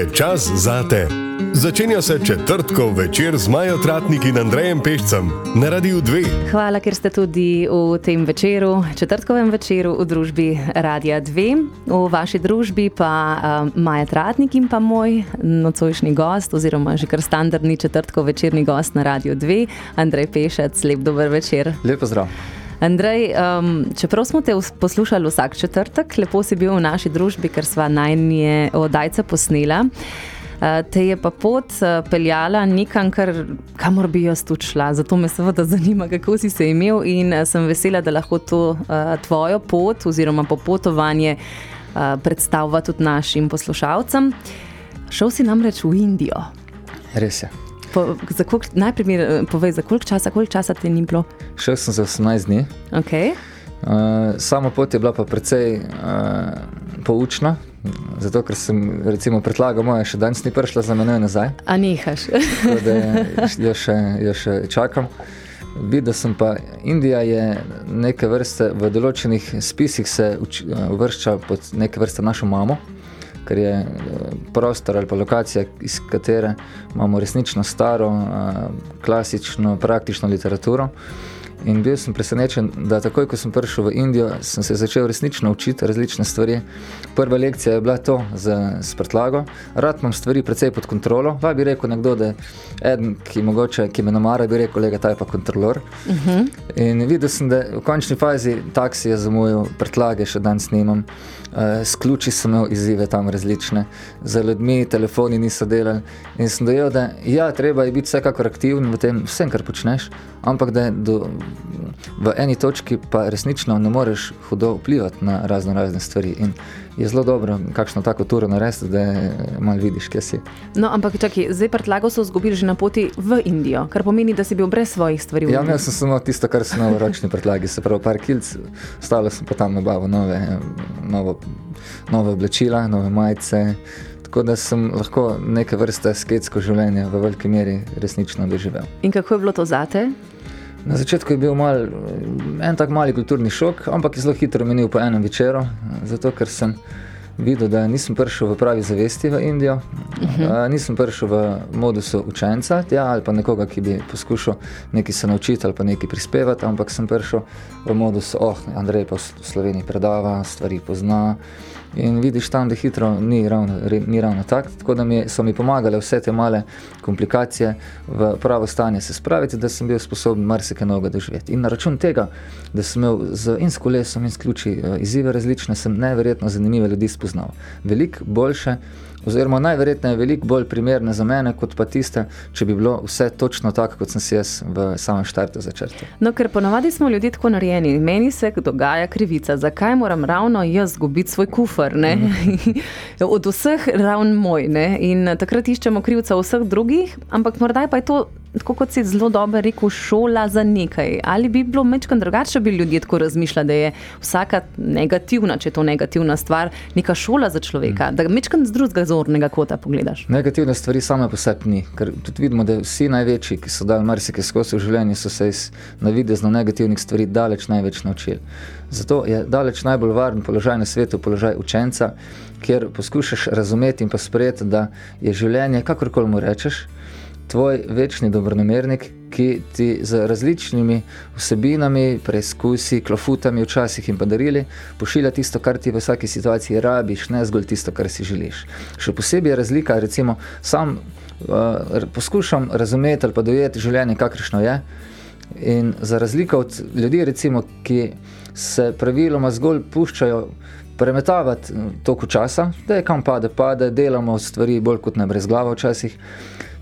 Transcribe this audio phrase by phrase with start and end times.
[0.00, 1.08] je čas zate.
[1.52, 6.24] Začenja se četrtkov večer z Majo Tratnik in Andrejem Pešcem na Radiu 2.
[6.50, 11.84] Hvala, ker ste tudi v tem večeru, četrtkovem večeru v družbi Radia 2.
[11.86, 17.20] V vaši družbi pa uh, Maja Tratnik in pa moj nocojšnji gost, oziroma že kar
[17.20, 19.68] standardni četrtkov večerni gost na Radiu 2,
[20.00, 20.84] Andrej Pešec.
[20.84, 21.74] Lep dober večer.
[21.84, 22.59] Lepo zdrav.
[22.80, 27.66] Andrej, um, čeprav smo te poslušali vsak četrtek, lepo si bil v naši družbi, ker
[27.68, 29.82] sva najnje oddajca posnela.
[29.84, 33.34] Uh, te je pa pot uh, peljala nekam, kar,
[33.76, 34.94] kamor bi jaz tu šla.
[34.96, 38.62] Zato me seveda zanima, kako si se imel in uh, sem vesela, da lahko to
[38.72, 44.32] uh, tvojo pot oziroma popotovanje uh, predstavlja tudi našim poslušalcem.
[45.10, 46.48] Šel si namreč v Indijo.
[47.14, 47.69] Res je.
[47.94, 51.24] Po, za kolik, najprej mi eh, povej, za koliko časa, koliko časa ti ni bilo?
[51.56, 52.66] Šel sem za 18 dni.
[52.92, 53.32] Okay.
[53.82, 53.88] Uh,
[54.38, 55.82] sama pot je bila pa precej uh,
[57.04, 57.56] poučna,
[58.18, 61.50] zato ker sem recimo predlagal moja, še danes ni prišla za menoj nazaj.
[61.64, 62.28] A nihaš.
[63.58, 65.08] jo še, jo še čakam.
[65.80, 67.44] Videla sem pa, Indija je
[67.88, 72.76] neke vrste, v določenih spisih se uvršča pod neke vrste našo mamo
[73.50, 73.86] ker je eh,
[74.54, 76.54] prostor ali pa lokacija, iz katere
[76.94, 78.62] imamo resnično staro, eh,
[79.02, 80.88] klasično, praktično literaturo.
[81.64, 85.50] In bil sem presenečen, da takoj, ko sem prišel v Indijo, sem se začel resnično
[85.52, 86.60] učiti različne stvari.
[87.16, 89.42] Prva lekcija je bila to za sprtlago.
[89.74, 91.36] Rad imam stvari precej pod kontrolo.
[91.40, 92.32] Pa bi rekel nekdo, da
[92.80, 95.82] eden, ki, mogoče, ki me namara, bi rekel, lega, ta je pa kontrolor.
[96.06, 96.30] Uh mhm.
[96.30, 96.48] -huh.
[96.76, 101.04] In videl sem, da v končni fazi taksi je za mojo prtlage, še danes snimam.
[101.50, 103.84] Uh, s ključi sem imel izzive tam različne,
[104.22, 106.00] za ljudmi telefoni niso delali.
[106.38, 110.10] In sem dojel, da ja, treba je biti vsekakor aktiven v tem, vsem, kar počneš,
[110.42, 111.26] ampak da do,
[112.22, 116.36] v eni točki pa resnično ne moreš hudo vplivati na razno razne stvari.
[116.38, 116.52] In
[116.96, 119.14] je zelo dobro, kakšno tako turo narediti, da
[119.58, 120.40] malo vidiš, kje si.
[120.74, 124.44] No, ampak čakaj, zdaj prtlago so izgubili že na poti v Indijo, kar pomeni, da
[124.44, 125.52] si bil brez svojih stvari.
[125.52, 128.56] Ja, imel sem samo tisto, kar so novo ročni prtlagi, se pravi par kilc,
[129.00, 130.40] ostalo sem pa tam nabavil nove,
[131.02, 131.38] novo,
[132.10, 133.74] nove oblečila, nove majice.
[134.30, 138.86] Tako da sem lahko neke vrste sketsko življenje v veliki meri resnično doživel.
[139.02, 140.04] In kako je bilo to zate?
[140.84, 141.88] Na začetku je bil mal,
[142.60, 145.66] en tak mali kulturni šok, ampak je zelo hitro minil po enem večeru,
[146.08, 146.74] zato ker sem
[147.40, 150.42] videl, da nisem prišel v pravi zavesti v Indijo, uh mhm.
[150.42, 150.68] -huh.
[150.68, 151.36] nisem prišel v
[151.72, 154.54] modusu učenca tja, ali pa nekoga, ki bi poskušal
[154.92, 157.40] nekaj se naučiti ali pa nekaj prispevati, ampak sem prišel
[157.86, 161.36] v modus, oh, Andrej pa v Sloveniji predava, stvari pozna.
[161.96, 164.68] In vidiš tam, da hitro ni ravno, ni ravno tako.
[164.78, 166.62] Tako da mi so mi pomagale vse te male
[167.00, 167.74] komplikacije
[168.08, 171.52] v pravo stanje se spraviti, da sem bil sposoben marsikaj novega doživeti.
[171.52, 172.28] In na račun tega,
[172.72, 176.48] da sem imel z in s kolesom in s ključi eh, izzive različne, sem neverjetno
[176.48, 177.50] zanimive ljudi spoznal.
[177.84, 178.76] Veliko boljše
[179.26, 183.72] oziroma najverjetneje veliko bolj primerne za mene, kot pa tiste, če bi bilo vse točno
[183.72, 186.08] tako, kot sem si jaz v samem štartu začrtal.
[186.20, 190.92] No, ker ponavadi smo ljudje tako narejeni, meni se dogaja krivica, zakaj moram ravno jaz
[190.92, 192.74] izgubiti svoj kufr, mm.
[193.36, 194.68] od vseh ravn moj.
[194.68, 194.98] Ne?
[195.00, 198.18] In takrat iščemo krivca vseh drugih, ampak morda pa je to
[198.58, 201.20] tako kot si zelo dobro rekel, šola za nekaj.
[201.24, 205.68] Ali bi bilo mečkam drugače, če bi ljudje tako razmišljali, da je vsaka negativna, če
[205.68, 208.16] je to negativna stvar, neka šola za človeka, mm.
[208.16, 210.26] da mečkam z drugega zornega kota pogledaš.
[210.28, 214.04] Negativne stvari same po sebi ni, ker tudi vidimo, da vsi največji, ki so dali
[214.04, 215.64] marsikaj skozi v življenju, so se iz
[216.00, 218.40] navidezno negativnih stvari daleč največ naučili.
[218.90, 222.14] Zato je daleč najbolj varen položaj na svetu, položaj učenca,
[222.60, 224.88] kjer poskušaš razumeti in pa sprejeti, da
[225.20, 226.86] je življenje, kakorkoli mu rečeš,
[227.50, 231.00] tvoj večni dobronamernik, ki ti z različnimi
[231.36, 234.64] vsebinami, preizkusi, klofutami, včasih in podarili,
[234.98, 238.64] pošilja tisto, kar ti v vsaki situaciji rabiš, ne zgolj tisto, kar si želiš.
[238.98, 244.76] Še posebej je razlika, recimo, sam uh, poskušam razumeti ali pa dojeti življenje, kakršno je.
[245.74, 248.12] In za razliko od ljudi, recimo, ki
[248.54, 250.44] se praviloma zgolj puščajo
[250.98, 251.74] premetavati
[252.04, 256.18] toku časa, da je kam pade, pade, delamo stvari bolj kot ne brez glave včasih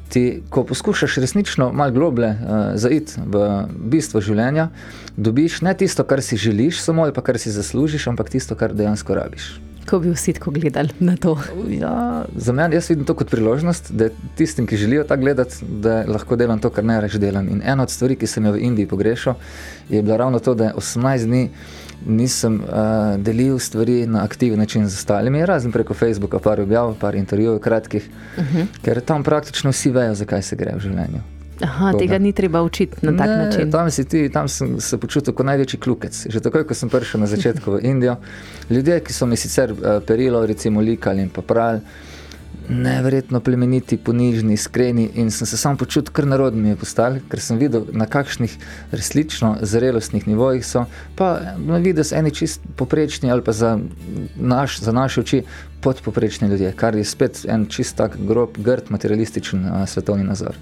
[0.08, 2.38] ti, ko poskušaš resnično malo globlje uh,
[2.74, 3.44] zaiti v
[3.90, 4.68] bistvo življenja,
[5.16, 8.74] dobiš ne tisto, kar si želiš, samo ali pa kar si zaslužiš, ampak tisto, kar
[8.74, 9.58] dejansko rabiš.
[9.88, 11.32] Ko bi vsi tako gledali na to?
[11.72, 16.02] Ja, za mene jaz vidim to kot priložnost, da tistim, ki želijo tako gledati, da
[16.08, 17.48] lahko delam to, kar ne reč delam.
[17.48, 19.38] In ena od stvari, ki sem jo v Indiji pogrešal,
[19.88, 21.48] je bila ravno to, da je 18 dni
[22.06, 27.14] nisem uh, delil stvari na aktiven način z ostalimi, razen preko Facebooka, par objav, par
[27.14, 28.58] intervjujev, kratkih, uh mhm.
[28.58, 28.66] -huh.
[28.82, 31.20] ker tam praktično vsi vejo, zakaj se gre v življenju.
[31.60, 33.70] Aha, tega ni treba učiti na tak ne, način.
[33.70, 36.26] Tam, ti, tam sem se počutil kot največji klukec.
[36.30, 38.16] Že takoj, ko sem prišel na začetku v Indijo,
[38.74, 41.80] ljudje, ki so mi sicer uh, perilo, recimo, likali in pa pravi
[42.68, 47.40] neverjetno plemeniti, ponižni, iskreni in sem se sam počutil kar narodni mi je postal, ker
[47.40, 48.56] sem videl, na kakšnih
[48.92, 50.84] resnično zrelostnih nivojih so,
[51.16, 53.78] pa na vides eni čist poprečni ali pa za,
[54.36, 55.42] naš, za naše oči
[55.80, 60.56] podpoprečni ljudje, kar je spet en čist tak grob, grd, materialističen a, svetovni nazor.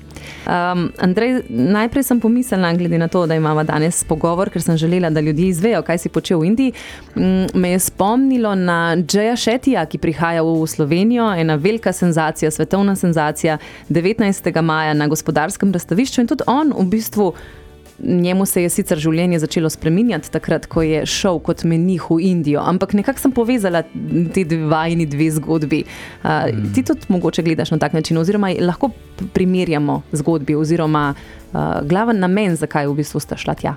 [0.47, 5.11] Um, Andrej, najprej sem pomislila, glede na to, da imamo danes pogovor, ker sem želela,
[5.11, 6.73] da ljudje izvejo, kaj si počel v Indiji.
[7.15, 12.97] Um, me je spomnilo na Džeja Šetija, ki prihaja v Slovenijo, ena velika senzacija, svetovna
[12.97, 13.59] senzacija,
[13.89, 14.63] 19.
[14.63, 17.33] maja na gospodarskem razstavišču in tudi on v bistvu.
[17.99, 22.61] Njemu se je sicer življenje začelo spreminjati takrat, ko je šel kot menih v Indijo,
[22.61, 23.83] ampak nekako sem povezala
[24.35, 25.83] te dve, dve zgodbi.
[26.21, 26.73] Uh, mm.
[26.77, 28.91] Ti tudi mogoče gledaš na tak način, oziroma lahko
[29.33, 33.77] primerjamo zgodbi, oziroma uh, glaven namen, zakaj v bistvu sta šla tja.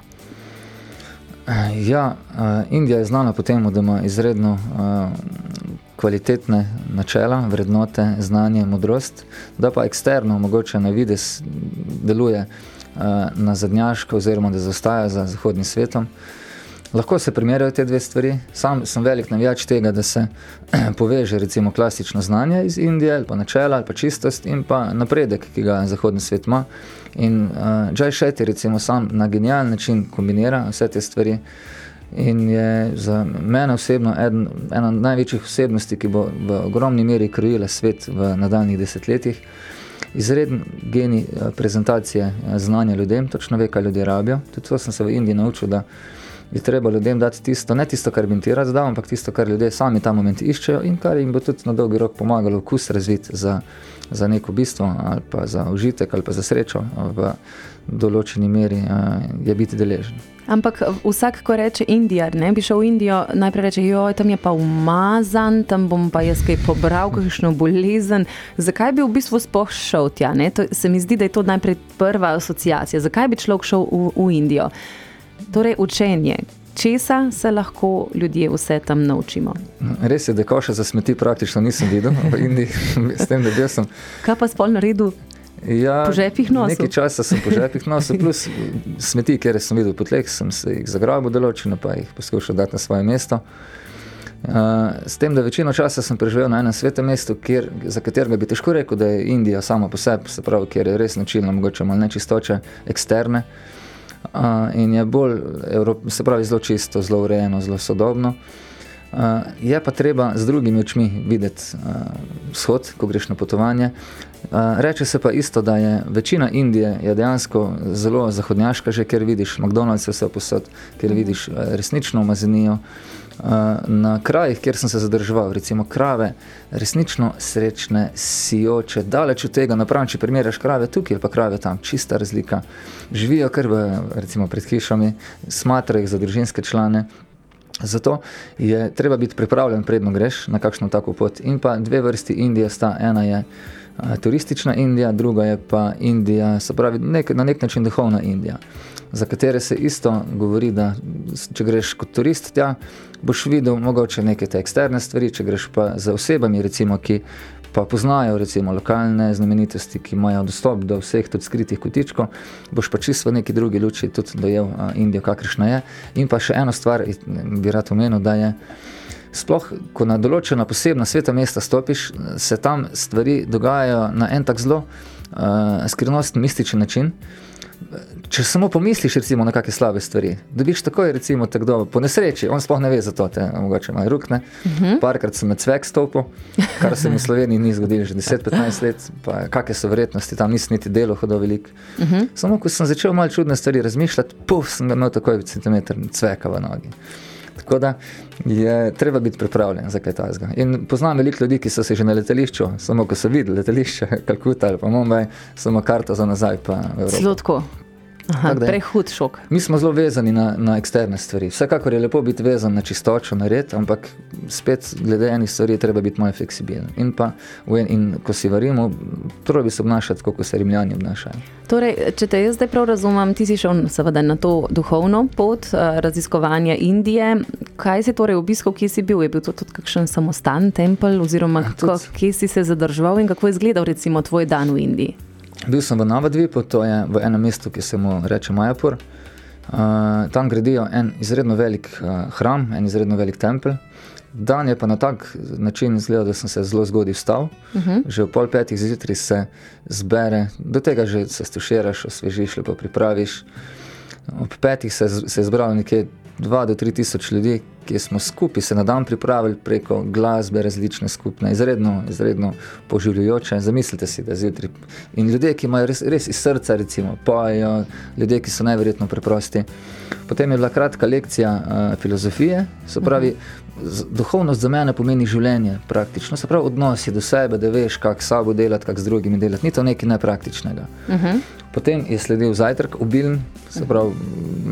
[1.87, 2.03] Ja,
[2.35, 5.15] uh, Indija je znana po tem, da ima izredno uh,
[5.95, 9.23] kvalitetne načela, vrednote, znanje, modrost,
[9.57, 11.39] da pa eksterno, mogoče na vides,
[12.03, 12.78] deluje uh,
[13.35, 16.07] na zadnjaško, oziroma da zaostaja za zahodnim svetom.
[16.93, 18.39] Lahko se primerjajo te dve stvari.
[18.53, 20.27] Sam sem velik navijač tega, da se
[20.97, 25.45] poveže recimo klasično znanje iz Indije, ali pa načela, ali pa čistost in pa napredek,
[25.55, 26.63] ki ga zahodni svet ima.
[27.15, 27.51] In uh,
[27.93, 31.31] Jay Shetty recimo sam na genialen način kombinira vse te stvari.
[31.31, 31.39] Uh,
[32.17, 37.67] In je za mene osebno eden, ena največjih osebnosti, ki bo v ogromni meri krojila
[37.67, 39.41] svet v nadaljnih desetletjih.
[40.15, 40.61] Izreden
[40.91, 44.39] genij eh, prezentacije eh, znanja ljudem, točno ve, kaj ljudje rabijo.
[44.55, 45.83] Tudi to sem se v Indiji naučil, da
[46.51, 49.31] bi treba ljudem dati tisto, ne tisto, kar bi jim ti rad dal, ampak tisto,
[49.31, 52.57] kar ljudje sami ta moment iščejo in kar jim bo tudi na dolgi rok pomagalo
[52.57, 53.61] vkus razviti za,
[54.11, 56.83] za neko bistvo ali pa za užitek ali pa za srečo
[57.15, 57.31] v
[57.87, 58.81] določeni meri
[59.45, 60.38] je biti deležen.
[60.49, 64.37] Ampak vsak, ko reče Indija, ne bi šel v Indijo, najprej reče: Joj, tam je
[64.37, 68.25] pa umazan, tam bom pa jaz kaj pobral, kakšno bolezen.
[68.57, 70.33] Zakaj bi v bistvu sploh šel tja?
[70.55, 72.99] To, se mi zdi, da je to najprej prva asociacija.
[72.99, 74.71] Zakaj bi človek šel v, v Indijo?
[75.53, 76.41] Torej, učenje.
[76.75, 79.53] Česa se lahko ljudje vse tam naučimo?
[80.01, 82.67] Res je, da koša za smeti praktično nisem videl v Indiji,
[83.21, 83.85] s tem, da bil sem.
[84.25, 85.11] Kaj pa spolno redu?
[85.67, 86.77] Ja, po žepih nosil.
[86.77, 88.45] Nekaj časa sem po žepih nosil, plus
[89.01, 92.81] smeti, ker sem videl potleh, sem se jih zagrabil določeno, pa jih poskušal dati na
[92.81, 93.41] svoje mesto.
[94.39, 98.39] Uh, s tem, da večino časa sem preživel na enem svetem mestu, kjer, za katerega
[98.39, 101.51] bi težko rekel, da je Indija sama po sebi, se pravi, kjer je res načinjeno,
[101.57, 103.43] mogoče malo nečistoče, eksterne.
[104.31, 105.35] Uh, in je bolj,
[105.75, 108.29] Evrop, se pravi, zelo čisto, zelo urejeno, zelo sodobno.
[108.29, 108.68] Uh,
[109.61, 111.79] je pa treba z drugimi očmi videti uh,
[112.51, 113.91] vzhod, ko greš na potovanje,
[114.51, 119.57] Reče se pa isto, da je večina Indije je dejansko zelo zahodnjaška, že ker vidiš
[119.57, 120.69] McDonald's vse posod,
[121.01, 122.77] ker vidiš resnično umazanijo.
[123.87, 126.33] Na krajih, kjer sem se zadrževal, recimo krave,
[126.71, 131.77] resnično srečne, sijoče, daleč od tega, napravim, če primerjaš krave tukaj ali pa krave tam,
[131.77, 132.61] čista razlika.
[133.11, 133.85] Živijo kar v,
[134.15, 135.13] recimo pred hišami,
[135.47, 137.05] smatrajo jih za družinske člane.
[137.83, 138.19] Zato
[138.57, 141.39] je treba biti pripravljen, predno greš na kakšno tako pot.
[141.39, 143.43] In pa dve vrsti Indije sta, ena je
[144.21, 148.57] turistična Indija, druga je pa Indija, se pravi nek, na nek način duhovna Indija,
[149.11, 150.93] za katere se isto govori, da
[151.53, 152.75] če greš kot turist tja,
[153.21, 157.21] boš videl mogoče neke te eksterne stvari, če greš pa za osebami, recimo, ki
[157.73, 162.27] pa poznajo recimo lokalne znamenitosti, ki imajo dostop do vseh tudi skritih kotičkov,
[162.71, 165.81] boš pa čisto v neki drugi luči tudi dojel Indijo, kakršna je.
[166.15, 168.53] In pa še eno stvar bi rad omenil, da je
[169.31, 174.59] sploh, ko na določena posebna sveta mesta stopiš, se tam stvari dogajajo na en tak
[174.59, 177.13] zelo uh, skrivnosten, mističen način.
[178.29, 182.61] Če samo pomisliš recimo, na kakšne slabe stvari, dobiš takoj, recimo, tako po nesreči, on
[182.61, 184.41] sploh ne ve za to, te mogoče malo rukne.
[184.65, 184.85] Uh mhm.
[184.85, 184.99] -huh.
[185.01, 186.23] Parkrat sem med cvek stopil,
[186.81, 190.51] kar se mi v Sloveniji ni zgodilo že 10-15 let, pa kakšne so verjetnosti, tam
[190.51, 191.69] nisem niti delo hodil veliko.
[191.97, 192.15] Uh mhm.
[192.15, 192.27] -huh.
[192.35, 196.61] Samo ko sem začel malo čudne stvari razmišljati, puf, sem imel takoj centimeter cveka v
[196.61, 196.89] nogi.
[197.69, 197.93] Tako da
[198.45, 200.47] je treba biti pripravljen za kaj takega.
[200.55, 204.07] In poznam veliko ljudi, ki so se že na letališču, samo ko so videli letališče,
[204.27, 206.57] Kalkuta ali pa Mumbai, samo karto za nazaj.
[208.29, 208.65] Slodko.
[208.65, 209.39] Prehud šok.
[209.49, 211.49] Mi smo zelo vezani na, na eksterne stvari.
[211.49, 214.07] Vsekakor je lepo biti vezan na čistočo, na red, ampak
[214.47, 216.87] spet glede enih stvari treba biti malo fleksibilen.
[216.97, 217.31] In, pa,
[217.67, 218.91] in, in ko si varimo,
[219.43, 221.35] treba bi se obnašati, kot se rimljani obnašajo.
[221.69, 225.67] Torej, če te jaz zdaj prav razumem, ti si šel seveda na to duhovno pot
[225.73, 227.35] uh, raziskovanja Indije.
[227.77, 229.23] Kaj si torej obiskal, kje si bil?
[229.23, 231.63] Je bil to tudi kakšen samostan tempelj, oziroma
[232.17, 235.28] kje si se zadržal in kako je izgledal recimo tvoj dan v Indiji?
[235.67, 238.97] Bil sem v Navadvipu, to je v enem mestu, ki se mu reče Majapur.
[239.69, 243.75] Uh, tam gradijo en izredno velik uh, hram, en izredno velik tempelj,
[244.33, 247.43] Dan je pa na tak način izgledal, da sem se zelo zgodaj vstal.
[247.43, 248.03] Uh -huh.
[248.07, 249.45] Že ob pol petih zjutraj se
[249.85, 253.43] zbere, do tega že se stuširaš, osvežiš, lepo pripraviš.
[254.39, 256.07] Ob petih se, se je zbralo nekje
[256.39, 261.09] 2 do 3 tisoč ljudi, ki smo skupaj se na dan pripravili preko glasbe, različne
[261.09, 262.53] skupne, izredno, izredno
[262.87, 263.59] poživljajoče.
[263.59, 264.69] Zamislite si, da zjutraj.
[265.15, 267.83] In ljudje, ki imajo res, res iz srca, recimo, pojejo,
[268.17, 269.63] ljudje, ki so najverjetno preprosti.
[270.27, 273.35] Potem je bila kratka lekcija uh, filozofije, se pravi,
[273.83, 278.23] z, duhovnost za mene pomeni življenje, praktično, se pravi, odnosi do sebe, da veš, kako
[278.23, 279.65] sabo delati, kako z drugimi delati.
[279.65, 280.85] Ni to nekaj nepraktičnega.
[281.07, 281.41] Uh -huh.
[281.73, 284.15] Potem je sledil zajtrk, obilen, se pravi,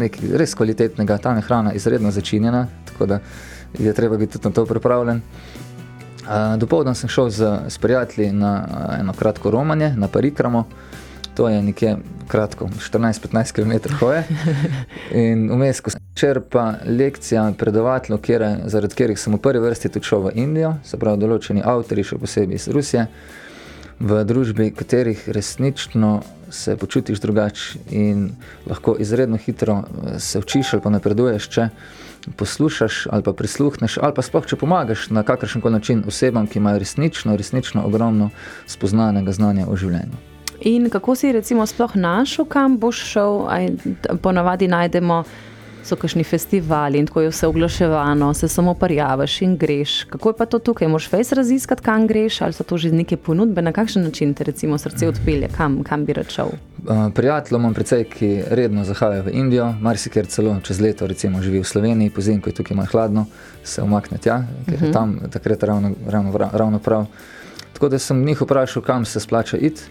[0.01, 3.19] nekaj res kvalitetnega, ta hrana izredno začinjena, tako da
[3.77, 5.21] je treba biti tudi na to pripravljen.
[6.57, 8.67] Dopoldan sem šel z, s prijatelji na
[8.99, 10.65] eno kratko romanje, na Parikramo,
[11.35, 14.23] to je nekje kratko, 14-15 km hoje.
[15.11, 20.09] In vmes, ko sem črpa lekcija predavateljev, kjer, zaradi katerih sem v prvi vrsti tudi
[20.09, 23.05] šel v Indijo, se pravi določeni avtori, še posebej iz Rusije,
[23.99, 28.29] v družbi katerih resnično se počutiš drugače in
[28.69, 29.83] lahko izredno hitro
[30.19, 31.69] se učiš ali pa napreduješ, če
[32.35, 36.59] poslušaš ali pa prisluhneš ali pa sploh, če pomagaš na kakršen koli način osebam, ki
[36.59, 38.29] imajo resnično, resnično ogromno
[38.67, 40.23] spoznanega znanja o življenju.
[40.61, 43.45] In kako si recimo sploh našel, kam boš šel,
[44.21, 45.23] ponavadi najdemo
[45.87, 50.03] so kakšni festivali in tako je vse oglaševano, se samo parjavaš in greš.
[50.03, 50.87] Kako je pa to tukaj?
[50.87, 54.43] Moš fejs raziskati, kam greš, ali so to že neke ponudbe, na kakšen način te
[54.43, 56.49] recimo srce odpelje, kam, kam bi račal?
[56.77, 61.59] Uh, Prijatelj imam precej, ki redno zahajajo v Indijo, marsikaj celo čez leto recimo živi
[61.59, 63.25] v Sloveniji, pozim, ko je tukaj malo hladno,
[63.63, 64.83] se umakne tja, ker uh -huh.
[64.83, 64.93] je mhm.
[64.93, 67.05] tam takrat ravno, ravno, ravno prav.
[67.73, 69.81] Tako da sem njih vprašal, kam se splača iti.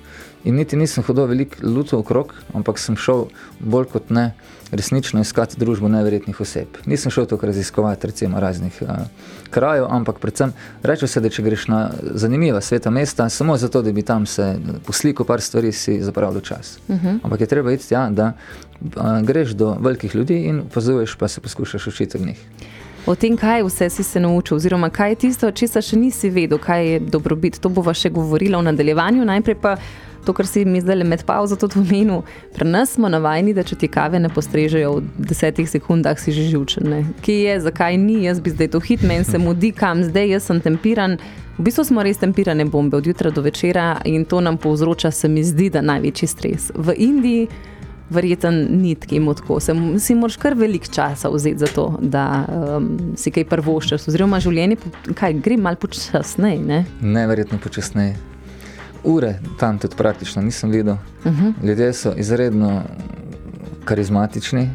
[0.47, 3.25] In niti nisem hodil veliko luto okrog, ampak sem šel
[3.59, 4.29] bolj kot ne
[4.71, 6.79] resnično iskati družbo neverjetnih oseb.
[6.87, 8.89] Nisem šel tukaj raziskovati recimo raznih uh,
[9.51, 11.81] krajev, ampak predvsem reče se, da če greš na
[12.15, 14.55] zanimiva sveta mesta, samo zato, da bi tam se
[14.87, 16.79] posliko par stvari si zapravil čas.
[16.89, 17.07] Uh mhm.
[17.07, 17.19] -huh.
[17.23, 18.33] Ampak je treba iti tja, da
[18.81, 22.47] uh, greš do velikih ljudi in opazuješ, pa se poskušaš učiti od njih.
[23.07, 26.59] O tem, kaj vse si se naučil, oziroma kaj je tisto, česa še nisi vedel,
[26.59, 27.61] kaj je dobrobit.
[27.61, 29.25] To bova še govorila v nadaljevanju.
[29.25, 29.77] Najprej pa
[30.27, 32.23] to, kar si mi zdaj med pauzo tudi omenil.
[32.55, 36.49] Pri nas smo navajeni, da če ti kave ne postrežejo v desetih sekundah, si že
[36.51, 37.15] živčen.
[37.23, 40.51] Kje je, zakaj ni, jaz bi zdaj to hit, meni se mudi, kam zdaj, jaz
[40.51, 41.19] sem tempiran.
[41.57, 45.29] V bistvu smo res tempirane bombe od jutra do večera in to nam povzroča, se
[45.29, 46.69] mi zdi, da največji stres.
[46.75, 47.49] V Indiji
[48.11, 53.31] verjeten ni tako, se si moraš kar velik časa vzeti za to, da um, si
[53.31, 54.77] kaj prvoščaš, oziroma življenje,
[55.43, 56.61] gre malo počasneje.
[56.63, 56.85] Ne?
[57.01, 58.36] Neverjetno počasneje
[59.07, 60.95] ure tam tudi praktično nisem videl.
[60.95, 61.47] Uh mhm.
[61.47, 61.67] -huh.
[61.67, 62.83] Ljudje so izredno
[63.85, 64.71] karizmatični,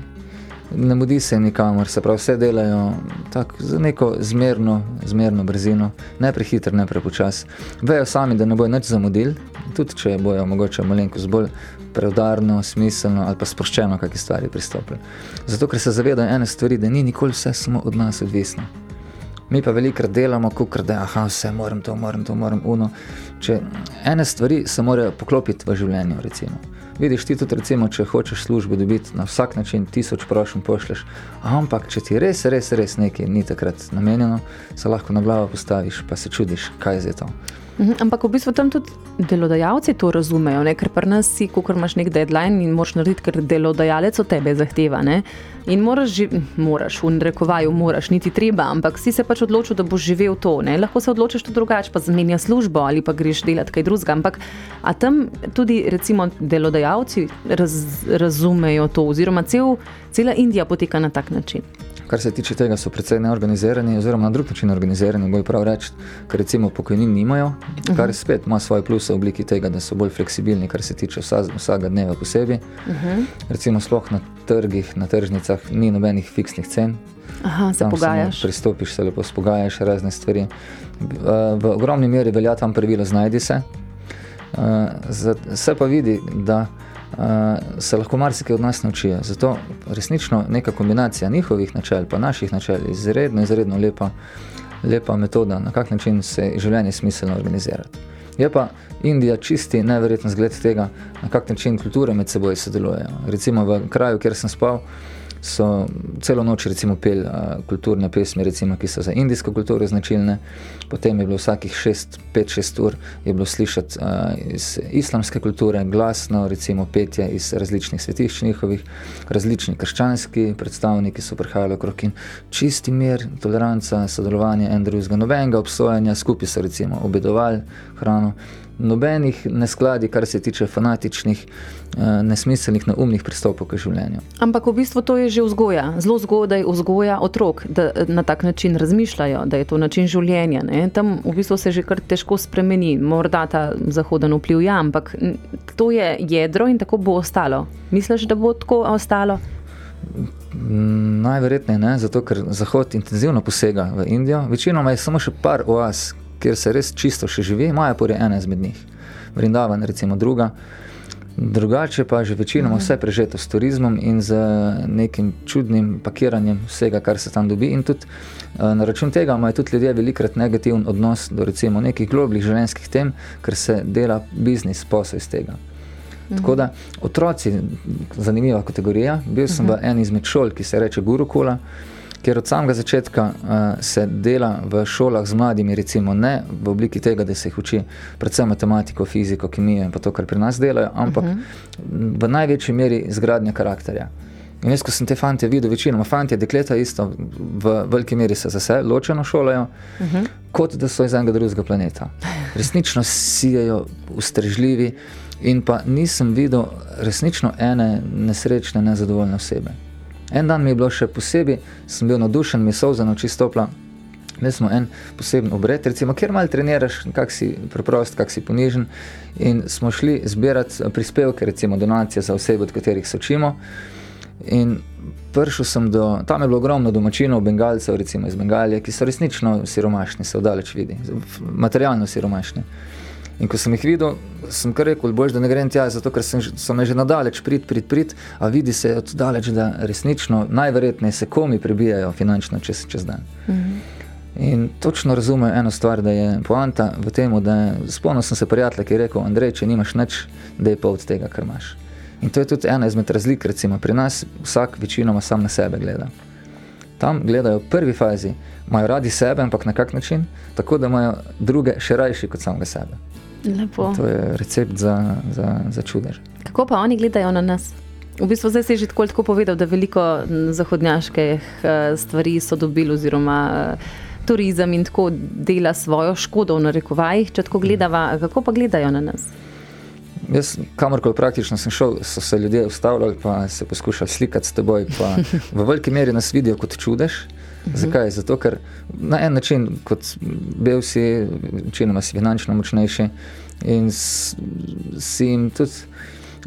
[0.76, 2.94] ne mudi se nikamor, se pravi, vse delajo
[3.34, 7.46] tako za neko zmerno, zmerno brzino, ne prehiter, ne prepočas.
[7.82, 9.36] Vejo sami, da ne bojo nič zamudili,
[9.76, 11.50] tudi če bojo mogoče malenkost bolj
[11.94, 15.00] preudarno, smiselno ali pa sproščeno kakšne stvari pristopili.
[15.48, 18.64] Zato, ker se zavedajo ene stvari, da ni nikoli vse samo od nas odvisno.
[19.52, 22.90] Mi pa velikrat delamo, kot da je vse, moram to, moram to, moram uno.
[23.40, 23.60] Če
[24.08, 26.56] ene stvari se morajo poklopiti v življenju, recimo.
[27.00, 31.04] Vidiš ti tudi, recimo, če hočeš službo dobiti na vsak način, tisoč prošen pošleš,
[31.44, 34.40] ampak če ti res, res, res nekaj ni takrat namenjeno,
[34.76, 37.28] se lahko na glavo postaviš, pa se čudiš, kaj je to.
[37.80, 40.76] Mhm, ampak v bistvu tam tudi delodajalci to razumejo, ne?
[40.76, 44.54] ker pri nas si, ko imaš nek deadline in moraš narediti, ker delodajalec od tebe
[44.56, 45.00] zahteva.
[45.02, 45.22] Ne?
[45.72, 46.20] In moraš,
[46.58, 50.60] moraš, v rekovaju, moraš, niti treba, ampak si se pač odločil, da boš živel to.
[50.62, 50.78] Ne?
[50.78, 54.12] Lahko se odločiš tudi drugače, pa zamenja službo ali pa greš delati kaj drugega.
[54.14, 54.40] Ampak
[55.00, 59.78] tam tudi recimo delodajalci raz, razumejo to, oziroma cel,
[60.12, 61.62] cela Indija poteka na tak način
[62.12, 65.94] kar se tiče tega, so precej neorganizirani, oziroma na drug način organizirani, bojo prav reči,
[66.28, 67.96] ker recimo pokojnin nimajo, uh -huh.
[67.96, 71.20] kar spet ima svoje pluse v obliki tega, da so bolj fleksibilni, kar se tiče
[71.20, 72.60] vsa, vsega dneva posebej.
[72.88, 73.24] Uh -huh.
[73.50, 76.98] Recimo sploh na trgih, na tržnicah ni nobenih fiksnih cen.
[77.44, 78.42] Aha, se pogajaš.
[78.42, 80.48] Pristopiš se lepo, spogajaš razne stvari.
[81.00, 83.62] V, v ogromni meri velja tam pravilo znajdi se.
[84.58, 84.64] Uh,
[85.56, 86.68] se pa vidi, da
[87.80, 89.20] se lahko marsikaj od nas naučijo.
[89.24, 94.10] Zato resnično neka kombinacija njihovih načel in naših načel je izredno, izredno lepa,
[94.84, 98.00] lepa metoda, na kak način se življenje smiselno organizirati.
[98.38, 98.68] Je pa
[99.04, 100.90] Indija čisti neverjeten zgled tega,
[101.22, 103.10] na kak način kulture med seboj sodelujejo.
[103.28, 104.80] Recimo v kraju, kjer sem spal,
[105.42, 105.86] so
[106.22, 107.32] celo noč recimo pel uh,
[107.68, 110.38] kulturne pesmi, recimo, ki so za indijsko kulturo značilne.
[110.90, 111.74] Potem je bilo vsakih
[112.34, 112.96] 5-6 ur
[113.26, 118.84] je bilo slišati uh, iz islamske kulture glasno, recimo petje iz različnih svetišč njihovih,
[119.30, 122.12] različni krščanski predstavniki so prihajali okrog in
[122.50, 127.62] čisti mir, toleranca, sodelovanje en drugega, nobenega obsojanja, skupaj so recimo obedovali
[128.00, 128.34] hrano
[128.80, 134.22] nobenih neskladij, kar se tiče fanatičnih, eh, nesmiselnih, neumnih pristopov k življenju.
[134.40, 138.76] Ampak v bistvu to je že vzgoja, zelo zgodaj vzgoja otrok, da na tak način
[138.76, 140.64] razmišljajo, da je to način življenja.
[140.64, 140.90] Ne?
[140.90, 145.16] Tam v bistvu se že kar težko spremeni, morda ta zahoden vpliv, ja, ampak
[145.76, 147.68] to je jedro in tako bo ostalo.
[147.92, 149.40] Misliš, da bo tako ostalo?
[151.22, 154.42] Najverjetneje ne, zato ker Zahod intenzivno posega v Indijo.
[154.50, 156.12] Večinoma je samo še par oaz,
[156.42, 158.86] kjer se res čisto še živi, Majapur je ena izmed njih,
[159.36, 160.52] Vrindavan recimo druga.
[161.38, 164.36] Drugače pa že večinoma vse prežeto s turizmom in z
[164.88, 167.72] nekim čudnim pakiranjem vsega, kar se tam dobi.
[167.72, 172.10] In tudi eh, na račun tega imajo tudi ljudje velikrat negativen odnos do recimo nekih
[172.10, 175.56] globljih življenjskih tem, ker se dela biznis, posel iz tega.
[176.36, 176.70] Tako da
[177.02, 177.54] otroci,
[178.18, 181.58] zanimiva kategorija, bil sem v eni izmed šol, ki se reče Gurukula,
[182.22, 187.00] ker od samega začetka uh, se dela v šolah z mladimi, recimo ne v obliki
[187.00, 187.82] tega, da se jih uči
[188.18, 191.40] predvsem matematiko, fiziko, kemijo in to, kar pri nas delajo, ampak uh mhm.
[191.40, 192.24] -huh.
[192.24, 194.10] v največji meri izgradnja karakterja.
[194.64, 198.50] In jaz, ko sem te fante videl, večinoma fanti, dekleta isto, v veliki meri se
[198.50, 200.18] zase ločeno šolajo, uh mhm.
[200.18, 200.28] -huh.
[200.52, 202.10] kot da so iz enega drugega planeta.
[202.56, 203.86] Resnično sijajo,
[204.16, 204.92] ustrežljivi
[205.42, 206.64] in pa nisem videl
[206.98, 209.72] resnično ene nesrečne, nezadovoljne osebe.
[210.32, 213.28] En dan mi je bilo še posebej, sem bil navdušen, mi je solza na oči
[213.28, 213.68] stopla.
[214.42, 218.88] Mi smo en poseben obred, recimo, kjer malo treniraš, kak si preprost, kak si ponižen.
[219.40, 223.56] In smo šli zbirati prispevke, recimo donacije za osebe, od katerih se učimo.
[224.48, 224.80] In
[225.34, 229.66] prišel sem do, tam je bilo ogromno domačinov, bengalcev, recimo iz Bengalije, ki so resnično
[229.66, 230.98] siromašni, se oddaleč vidi,
[231.40, 232.64] materialno siromašni.
[233.42, 234.20] In ko sem jih videl,
[234.54, 237.40] sem kar rekel, bož, da ne grem tja, zato ker sem, so me že nadaleč
[237.42, 242.60] prid, prid, prid, a vidi se od daleč, da resnično najverjetneje se komi prebijajo finančno
[242.62, 243.26] čez, čez dan.
[243.48, 244.02] Mm -hmm.
[244.36, 248.84] In točno razumejo eno stvar, da je poanta v tem, da spomnil sem se prijatelja,
[248.84, 251.76] ki je rekel, Andrej, če nimaš nič, da je pa od tega, kar imaš.
[252.22, 255.78] In to je tudi ena izmed razlik, recimo pri nas vsak večinoma sam na sebe
[255.78, 256.08] gleda.
[256.98, 258.34] Tam gledajo v prvi fazi,
[258.70, 260.26] imajo radi sebe, ampak na kak način,
[260.56, 263.11] tako da imajo druge še rajši kot samega sebe.
[263.46, 263.94] Lepo.
[263.98, 266.20] To je recept za, za, za čudež.
[266.44, 267.74] Kako pa oni gledajo na nas?
[268.20, 272.94] V bistvu zdaj si že tako, tako povedal, da veliko zahodnjaških eh, stvari so dobili,
[272.94, 273.86] oziroma eh,
[274.26, 277.32] turizem in tako dela svojo škodo v narekovajih.
[277.32, 279.26] Če tako gledava, kako pa gledajo na nas?
[280.32, 284.86] Jaz, kamorkoli praktično sem šel, so se ljudje ustavljali in se poskušali slikati s teboj.
[285.58, 287.26] V veliki meri nas vidijo kot čudež.
[287.66, 287.76] -hmm.
[287.76, 288.12] Zakaj?
[288.12, 288.58] Zato, ker
[289.00, 290.18] na en način, kot
[290.56, 291.28] belci,
[291.66, 293.10] večinoma si finančno močnejši
[293.66, 295.72] in si jim tudi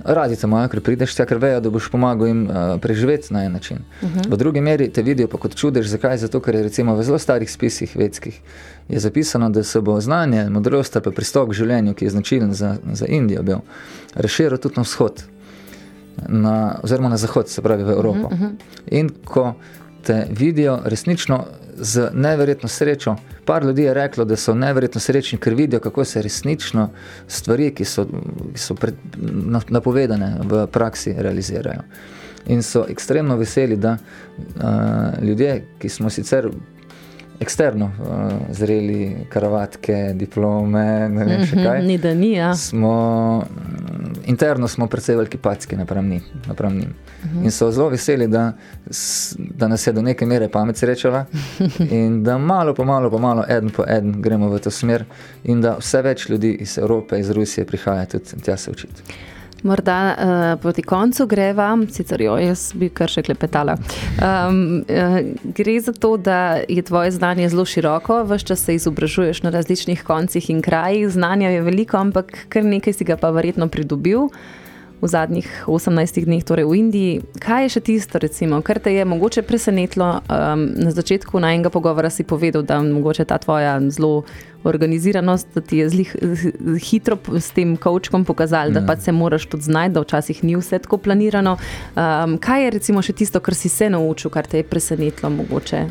[0.04, 3.44] radi tam imajo, ker prideš tja, ker vejo, da boš pomagal jim uh, preživeti na
[3.44, 3.78] en način.
[4.02, 4.30] Uh -huh.
[4.30, 5.86] V drugi meri te vidijo pa kot čudež.
[5.86, 6.18] Zakaj?
[6.18, 8.40] Zato, ker je recimo v zelo starih spisih vedskih
[8.88, 12.76] je zapisano, da se bo znanje, modrost ali pristop k življenju, ki je značilen za,
[12.92, 13.58] za Indijo, bil
[14.14, 15.24] razširil tudi na vzhod.
[16.28, 18.26] Na, oziroma na zahod, se pravi v Evropo.
[18.26, 18.50] Uh -huh.
[18.86, 19.54] In ko
[20.04, 21.44] te vidijo resnično
[21.76, 23.16] z neverjetno srečo.
[23.44, 26.88] Par ljudi je reklo, da so neverjetno srečni, ker vidijo, kako se resnično
[27.28, 28.06] stvari, ki so,
[28.52, 28.94] ki so pred,
[29.68, 31.82] napovedane v praksi, realizirajo.
[32.46, 36.48] In so ekstremno veseli, da uh, ljudje, ki smo sicer
[37.40, 41.82] eksterno uh, zreli, karavatke, diplome, ne vem še mhm, kaj.
[41.86, 42.52] Ni da ni, ja.
[42.56, 42.94] Smo,
[44.30, 46.22] interno smo precej veliki packi napram njim.
[46.46, 46.94] Napram njim.
[47.24, 47.44] Uh -huh.
[47.44, 48.52] In so zelo veseli, da,
[49.38, 51.24] da nas je do neke mere pamet srečala
[51.90, 55.04] in da malo po malo, po malo, en po en gremo v to smer
[55.44, 59.02] in da vse več ljudi iz Evrope, iz Rusije prihaja tudi tja se učiti.
[59.64, 63.78] Morda uh, proti koncu greva, sicer jo jaz bi kar še klepetala.
[64.20, 65.16] Um, uh,
[65.56, 70.04] gre za to, da je tvoje znanje zelo široko, vse čas se izobražuješ na različnih
[70.04, 74.28] koncih in krajih, znanja je veliko, ampak kar nekaj si ga pa verjetno pridobil.
[75.04, 79.04] V zadnjih 18 dneh, torej v Indiji, kaj je še tisto, recimo, kar te je
[79.04, 80.24] mogoče presenetilo?
[80.32, 84.24] Um, na začetku najmenjega pogovora si povedal, da je ta tvoja zelo
[84.64, 86.06] organiziranost, da ti je zli,
[86.80, 88.86] hitro s tem kavčkom pokazal, da ja.
[88.86, 91.56] pa se moraš tudi znati, da včasih ni vse tako planirano.
[91.96, 95.84] Um, kaj je recimo še tisto, kar si se naučil, kar te je presenetilo, mogoče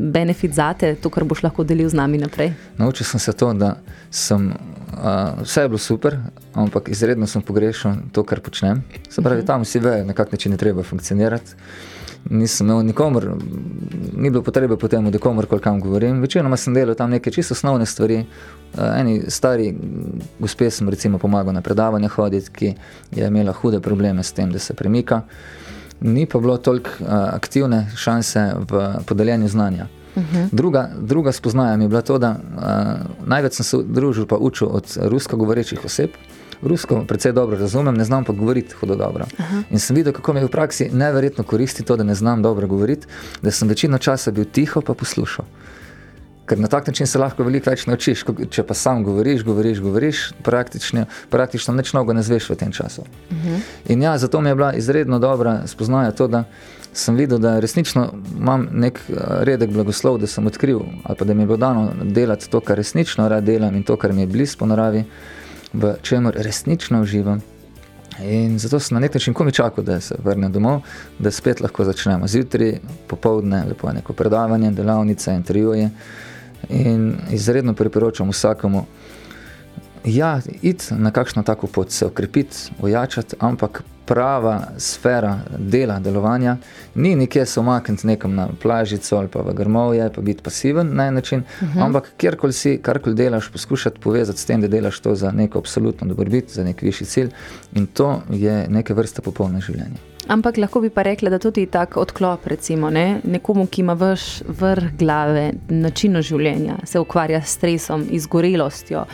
[0.00, 2.54] benefit za te, to, kar boš lahko delil z nami naprej?
[2.80, 3.76] Naučil sem se to, da
[4.10, 4.52] sem,
[4.92, 6.18] uh, vse je bilo super,
[6.54, 8.82] ampak izredno sem pogrešal to, kar počnem.
[9.08, 9.44] Se pravi, uh mhm.
[9.44, 9.46] -huh.
[9.46, 11.54] tam vsi vejo, na kak način je treba funkcionirati.
[12.30, 13.36] nisem imel nikomor,
[14.16, 16.20] ni bilo potrebe potem, da komorkoli kam govorim.
[16.20, 18.24] Večinoma sem delal tam neke čisto osnovne stvari.
[18.74, 19.74] Uh, eni stari
[20.38, 22.74] gospe sem recimo pomagal na predavanje hoditi, ki
[23.10, 25.22] je imela hude probleme s tem, da se premika.
[26.00, 29.86] Ni pa bilo toliko uh, aktivne šanse v podeljenju znanja.
[30.16, 30.22] Uh.
[30.22, 30.48] -huh.
[30.52, 34.68] druga, druga spoznaja mi je bila to, da uh, največ sem se družil pa učil
[34.70, 36.10] od rusko govorečih oseb.
[36.62, 39.24] Rusko precej dobro razumem, ne znam pa govoriti hudo dobro.
[39.38, 39.62] Aha.
[39.70, 43.06] In sem videl, kako mi v praksi neverjetno koristi to, da ne znam dobro govoriti,
[43.42, 45.44] da sem večino časa bil tiho pa poslušal.
[46.52, 48.26] Ker na tak način se lahko veliko več naučiš.
[48.52, 53.00] Če pa sam govoriš, govoriš, govoriš, praktično, praktično nič mnogo ne zveš v tem času.
[53.00, 53.48] Uh mhm.
[53.48, 53.60] -huh.
[53.88, 56.44] In ja, zato mi je bila izredno dobra spoznaja to, da
[56.92, 59.14] sem videl, da resnično imam nek eh,
[59.48, 62.76] redek blagoslov, da sem odkril, ali pa da mi je bilo dano delati to, kar
[62.76, 65.04] resnično rad delam in to, kar mi je blizu po naravi,
[65.72, 67.40] v čemer resnično uživam.
[68.20, 70.80] In zato sem na nek način komi čakal, da se vrnem domov,
[71.18, 75.90] da spet lahko začnemo zjutraj, popovdne, lepo je neko predavanje, delavnice, intervjuje.
[76.68, 78.84] In izredno priporočam vsakemu,
[80.04, 86.56] ja, iti na kakšno tako pot, se okrepiti, ojačati, ampak prava sfera dela, delovanja,
[86.94, 91.06] ni nekje se omakniti nekam na plažico ali pa v grmovje, pa biti pasiven na
[91.06, 91.78] en način, uh mhm.
[91.78, 91.84] -huh.
[91.84, 96.06] ampak kjerkoli si, karkoli delaš, poskušati povezati s tem, da delaš to za neko absolutno
[96.06, 97.30] dobrobit, za nek višji cilj
[97.74, 100.11] in to je neke vrste popolne življenje.
[100.30, 103.20] Ampak lahko bi pa rekla, da tudi tak odklop, recimo, ne?
[103.24, 109.06] nekomu, ki ima vrh glave, načino življenja, se ukvarja s stresom, izgorelostjo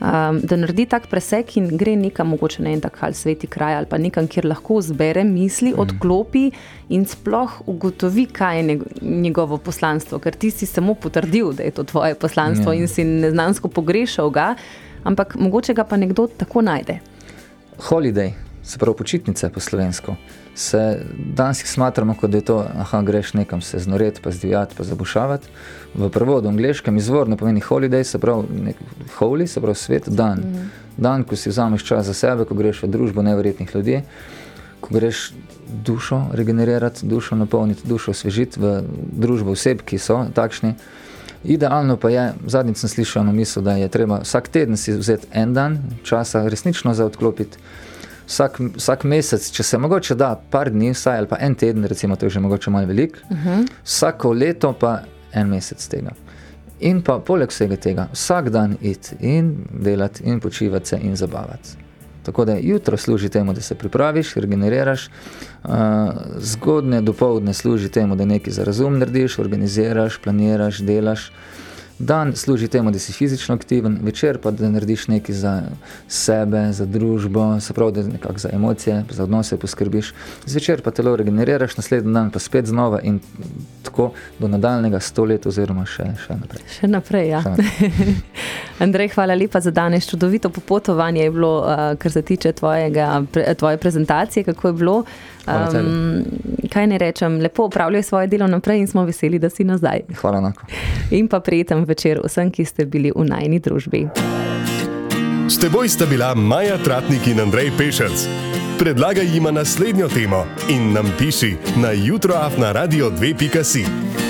[0.00, 3.76] um, da naredi tak presek in gre nekam, mogoče na en tak ali sveti kraj
[3.76, 5.80] ali pa nekam, kjer lahko zbere misli, mm.
[5.80, 6.50] odklopi
[6.88, 10.18] in sploh ugotovi, kaj je njegovo poslanstvo.
[10.18, 12.72] Ker ti si samo potrdil, da je to tvoje poslanstvo.
[12.72, 12.80] Ja.
[12.80, 14.54] in si neznansko pogrešal ga,
[15.04, 16.98] ampak mogoče ga pa nekdo tako najde.
[17.88, 18.32] Holiday,
[18.66, 20.16] se pravi počitnice po slovensko
[20.56, 21.00] se
[21.34, 25.48] danes smatramo, kot da je to, da greš nekam se znoreti, pa zdivjati, pa zabušavati.
[25.94, 28.76] V prevodu angliškem izvorno pomeni holiday, se pravi nek
[29.18, 30.38] holy, se pravi svet, dan.
[30.38, 30.66] Mm -hmm.
[30.96, 34.02] Dan, ko si vzameš čas za sebe, ko greš v družbo neverjetnih ljudi,
[34.80, 35.32] ko greš
[35.84, 40.74] dušo regenerirati, dušo napolniti, dušo osvežiti v družbo oseb, ki so takšni.
[41.44, 45.26] Idealno pa je, zadnjič sem slišal na misel, da je treba vsak teden si vzeti
[45.32, 47.58] en dan časa resnično za odklopiti
[48.26, 52.16] vsak, vsak mesec, če se mogoče da, par dni, vsaj ali pa en teden, recimo,
[52.16, 53.48] to je že mogoče malo velik, uh mhm.
[53.48, 53.66] -huh.
[53.84, 55.00] vsako leto pa
[55.32, 56.10] en mesec tega.
[56.80, 61.86] In pa poleg vsega tega, vsak dan iti in delati, in počivati se in zabavati.
[62.22, 65.08] Tako da jutro služi temu, da se pripraviš, regeneriraš,
[65.64, 65.70] uh,
[66.38, 71.32] zgodne dopoledne služi temu, da nekaj za razum narediš, organiziraš, planiraš, delaš.
[71.98, 75.62] Dan služi temu, da si fizično aktiven, večer pa da narediš nekaj za
[76.08, 80.12] sebe, za družbo, se pravi, da nekako za emocije, za odnose poskrbiš.
[80.46, 83.20] Zvečer pa telo regeneriraš, naslednji dan pa spet znova in
[83.82, 86.66] tako do nadaljnega stoletja, oziroma še, še naprej.
[86.80, 87.40] Še naprej, ja.
[87.42, 88.16] Še naprej.
[88.84, 90.04] Andrej, hvala lepa za danes.
[90.10, 93.22] Čudovito popotovanje je bilo, uh, kar se tiče tvojega,
[93.56, 94.98] tvoje prezentacije, kako je bilo.
[95.46, 96.24] Um,
[96.72, 100.00] kaj ne rečem, lepo upravljaj svoje delo naprej in smo veseli, da si nazaj.
[100.20, 100.66] Hvala enako.
[101.10, 104.08] In pa prijeten večer vsem, ki ste bili v najni družbi.
[105.48, 108.26] S teboj sta bila Maja Tratnik in Andrej Pešec.
[108.78, 114.25] Predlagaj jima naslednjo temo in nam piši na jutroafna radio 2.0.